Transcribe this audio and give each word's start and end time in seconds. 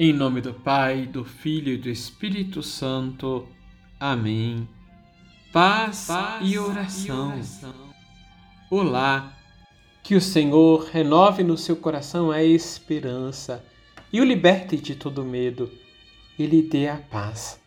Em 0.00 0.12
nome 0.12 0.40
do 0.40 0.54
Pai, 0.54 1.06
do 1.06 1.24
Filho 1.24 1.72
e 1.72 1.76
do 1.76 1.88
Espírito 1.88 2.62
Santo. 2.62 3.48
Amém. 3.98 4.68
Paz, 5.52 6.04
Paz 6.06 6.48
e, 6.48 6.56
oração. 6.56 7.30
e 7.30 7.32
oração. 7.32 7.74
Olá. 8.70 9.32
Que 10.04 10.14
o 10.14 10.20
Senhor 10.20 10.84
renove 10.84 11.42
no 11.42 11.58
seu 11.58 11.74
coração 11.74 12.30
a 12.30 12.44
esperança 12.44 13.64
e 14.12 14.20
o 14.20 14.24
liberte 14.24 14.76
de 14.76 14.94
todo 14.94 15.24
medo 15.24 15.68
e 16.38 16.46
lhe 16.46 16.62
dê 16.62 16.86
a 16.86 16.98
paz. 16.98 17.60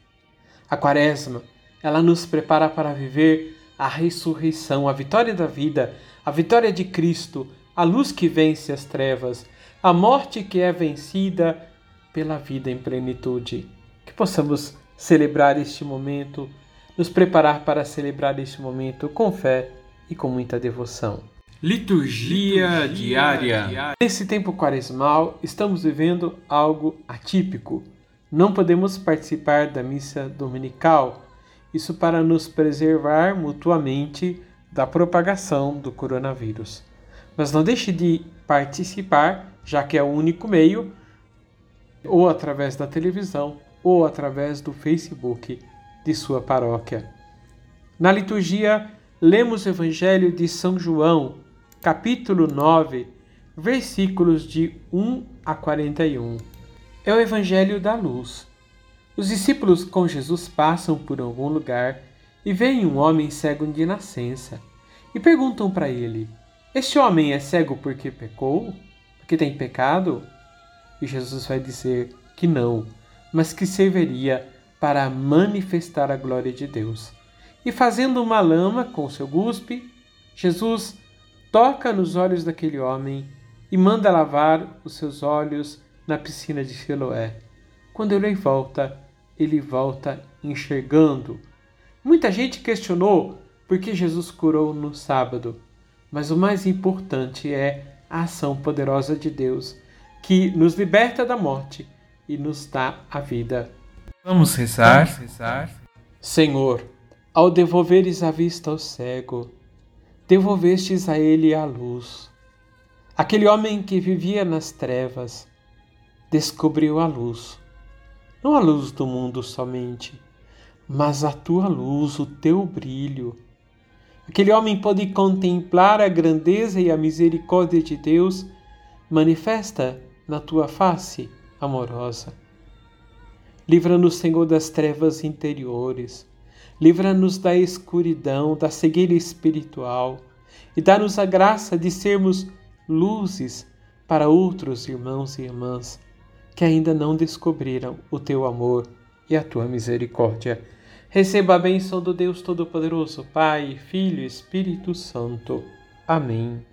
A 0.70 0.77
Quaresma, 0.77 1.43
ela 1.84 2.02
nos 2.02 2.25
prepara 2.25 2.70
para 2.70 2.93
viver 2.93 3.57
a 3.77 3.89
ressurreição, 3.89 4.88
a 4.88 4.93
vitória 4.93 5.34
da 5.34 5.48
vida, 5.48 5.98
a 6.25 6.32
vitória 6.32 6.71
de 6.71 6.86
Cristo, 6.86 7.45
a 7.75 7.84
luz 7.84 8.09
que 8.09 8.29
vence 8.29 8.71
as 8.71 8.86
trevas, 8.86 9.45
a 9.84 9.91
morte 9.91 10.41
que 10.45 10.61
é 10.61 10.71
vencida 10.71 11.68
pela 12.14 12.38
vida 12.38 12.70
em 12.70 12.78
plenitude. 12.78 13.68
Que 14.06 14.14
possamos 14.14 14.78
celebrar 14.97 15.57
este 15.57 15.83
momento, 15.83 16.50
nos 16.97 17.10
preparar 17.10 17.64
para 17.65 17.83
celebrar 17.86 18.38
este 18.39 18.61
momento 18.61 19.10
com 19.10 19.32
fé 19.32 19.71
e 20.10 20.16
com 20.16 20.29
muita 20.29 20.60
devoção. 20.60 21.24
Liturgia, 21.64 22.68
Liturgia 22.68 22.88
diária. 22.88 23.68
diária. 23.68 23.93
Nesse 24.02 24.25
tempo 24.25 24.54
quaresmal, 24.54 25.39
estamos 25.43 25.83
vivendo 25.83 26.38
algo 26.50 27.00
atípico. 27.07 27.83
Não 28.32 28.54
podemos 28.54 28.97
participar 28.97 29.68
da 29.68 29.83
missa 29.83 30.28
dominical, 30.28 31.25
isso 31.74 31.93
para 31.93 32.23
nos 32.23 32.47
preservar 32.47 33.36
mutuamente 33.36 34.41
da 34.72 34.88
propagação 34.88 35.78
do 35.78 35.91
coronavírus. 35.91 36.83
Mas 37.36 37.52
não 37.52 37.64
deixe 37.64 37.91
de 37.91 38.22
participar, 38.47 39.53
já 39.64 39.83
que 39.83 39.97
é 39.97 40.03
o 40.03 40.08
único 40.08 40.47
meio 40.47 40.91
ou 42.03 42.30
através 42.30 42.75
da 42.75 42.88
televisão, 42.88 43.58
ou 43.83 44.05
através 44.05 44.61
do 44.61 44.73
Facebook 44.73 45.59
de 46.05 46.16
sua 46.16 46.41
paróquia. 46.41 47.09
Na 47.99 48.11
liturgia, 48.11 48.89
lemos 49.19 49.66
o 49.66 49.69
Evangelho 49.69 50.31
de 50.31 50.47
São 50.47 50.79
João, 50.79 51.35
capítulo 51.81 52.47
9, 52.47 53.07
versículos 53.55 54.44
de 54.44 54.75
1 54.91 55.23
a 55.45 55.53
41. 55.53 56.38
É 57.05 57.13
o 57.13 57.19
Evangelho 57.19 57.79
da 57.79 57.95
luz. 57.95 58.47
Os 59.16 59.27
discípulos 59.27 59.83
com 59.83 60.07
Jesus 60.07 60.47
passam 60.47 60.97
por 60.97 61.19
algum 61.19 61.47
lugar 61.47 62.02
e 62.45 62.53
veem 62.53 62.85
um 62.85 62.97
homem 62.97 63.29
cego 63.29 63.67
de 63.67 63.85
nascença 63.85 64.59
e 65.13 65.19
perguntam 65.19 65.69
para 65.69 65.89
ele: 65.89 66.27
Este 66.73 66.97
homem 66.97 67.33
é 67.33 67.39
cego 67.39 67.77
porque 67.77 68.09
pecou? 68.09 68.73
Porque 69.19 69.38
tem 69.38 69.55
pecado? 69.55 70.23
E 71.02 71.07
Jesus 71.07 71.45
vai 71.45 71.59
dizer 71.59 72.16
que 72.35 72.45
não, 72.45 72.85
mas 73.33 73.53
que 73.53 73.66
serviria 73.66 74.47
para 74.80 75.09
manifestar 75.09 76.11
a 76.11 76.17
glória 76.17 76.52
de 76.52 76.67
Deus. 76.67 77.11
E 77.66 77.71
fazendo 77.71 78.21
uma 78.21 78.39
lama 78.39 78.85
com 78.85 79.09
seu 79.09 79.27
guspe, 79.27 79.91
Jesus 80.35 80.97
toca 81.52 81.94
nos 81.94 82.16
olhos 82.16 82.44
daquele 82.44 82.79
homem 82.79 83.27
e 83.72 83.77
manda 83.77 84.11
lavar 84.11 84.79
os 84.83 84.95
seus 84.95 85.22
olhos 85.22 85.81
na 86.07 86.17
piscina 86.17 86.63
de 86.63 86.73
Siloé. 86.73 87.35
Quando 87.94 88.13
ele 88.13 88.33
volta, 88.33 88.97
ele 89.38 89.61
volta 89.61 90.23
enxergando. 90.44 91.39
Muita 92.03 92.31
gente 92.31 92.61
questionou 92.61 93.39
por 93.67 93.77
que 93.79 93.94
Jesus 93.94 94.31
curou 94.31 94.73
no 94.73 94.94
sábado, 94.94 95.61
mas 96.11 96.31
o 96.31 96.38
mais 96.38 96.66
importante 96.66 97.53
é 97.53 97.99
a 98.09 98.23
ação 98.23 98.55
poderosa 98.55 99.16
de 99.16 99.29
Deus 99.29 99.77
que 100.22 100.52
nos 100.52 100.75
liberta 100.75 101.25
da 101.25 101.36
morte 101.36 101.88
e 102.27 102.38
nos 102.38 102.66
dá 102.66 103.00
a 103.09 103.19
vida. 103.19 103.72
Vamos 104.23 104.55
rezar. 104.55 105.05
Vamos 105.05 105.19
rezar. 105.19 105.81
Senhor, 106.19 106.86
ao 107.33 107.50
devolveres 107.50 108.22
a 108.22 108.30
vista 108.30 108.69
ao 108.69 108.78
cego, 108.78 109.50
devolvestes 110.28 111.09
a 111.09 111.18
ele 111.18 111.53
a 111.53 111.66
luz. 111.66 112.29
Aquele 113.18 113.47
homem 113.47 113.81
que 113.81 114.00
vivia 114.00 114.45
nas 114.45 114.72
trevas 114.72 115.47
descobriu 116.29 117.00
a 117.00 117.07
luz. 117.07 117.59
Não 118.44 118.56
a 118.56 118.59
luz 118.59 118.91
do 118.91 119.06
mundo 119.06 119.44
somente, 119.44 120.19
mas 120.88 121.24
a 121.24 121.31
tua 121.31 121.68
luz, 121.68 122.19
o 122.19 122.25
teu 122.25 122.66
brilho. 122.66 123.35
Aquele 124.28 124.51
homem 124.51 124.79
pôde 124.79 125.07
contemplar 125.07 126.00
a 126.00 126.07
grandeza 126.07 126.79
e 126.79 126.90
a 126.90 126.97
misericórdia 126.97 127.81
de 127.81 127.97
Deus 127.97 128.45
manifesta 129.09 130.01
na 130.31 130.40
tua 130.40 130.66
face 130.66 131.30
amorosa. 131.59 132.34
Livra-nos, 133.68 134.16
Senhor, 134.16 134.46
das 134.46 134.69
trevas 134.69 135.25
interiores. 135.25 136.25
Livra-nos 136.80 137.38
da 137.38 137.53
escuridão, 137.53 138.56
da 138.56 138.69
cegueira 138.69 139.14
espiritual 139.14 140.19
e 140.75 140.81
dá-nos 140.81 141.19
a 141.19 141.25
graça 141.25 141.78
de 141.78 141.92
sermos 141.92 142.47
luzes 142.88 143.68
para 144.08 144.30
outros 144.30 144.88
irmãos 144.88 145.38
e 145.38 145.42
irmãs 145.42 146.00
que 146.56 146.63
ainda 146.63 146.94
não 146.94 147.13
descobriram 147.13 148.00
o 148.09 148.18
teu 148.18 148.46
amor 148.46 148.88
e 149.30 149.36
a 149.36 149.44
tua 149.44 149.66
misericórdia. 149.66 150.62
Receba 151.09 151.56
a 151.56 151.59
bênção 151.59 152.02
do 152.02 152.13
Deus 152.13 152.42
Todo-Poderoso, 152.42 153.25
Pai, 153.34 153.78
Filho 153.90 154.22
e 154.22 154.25
Espírito 154.25 154.96
Santo. 154.96 155.62
Amém. 156.08 156.70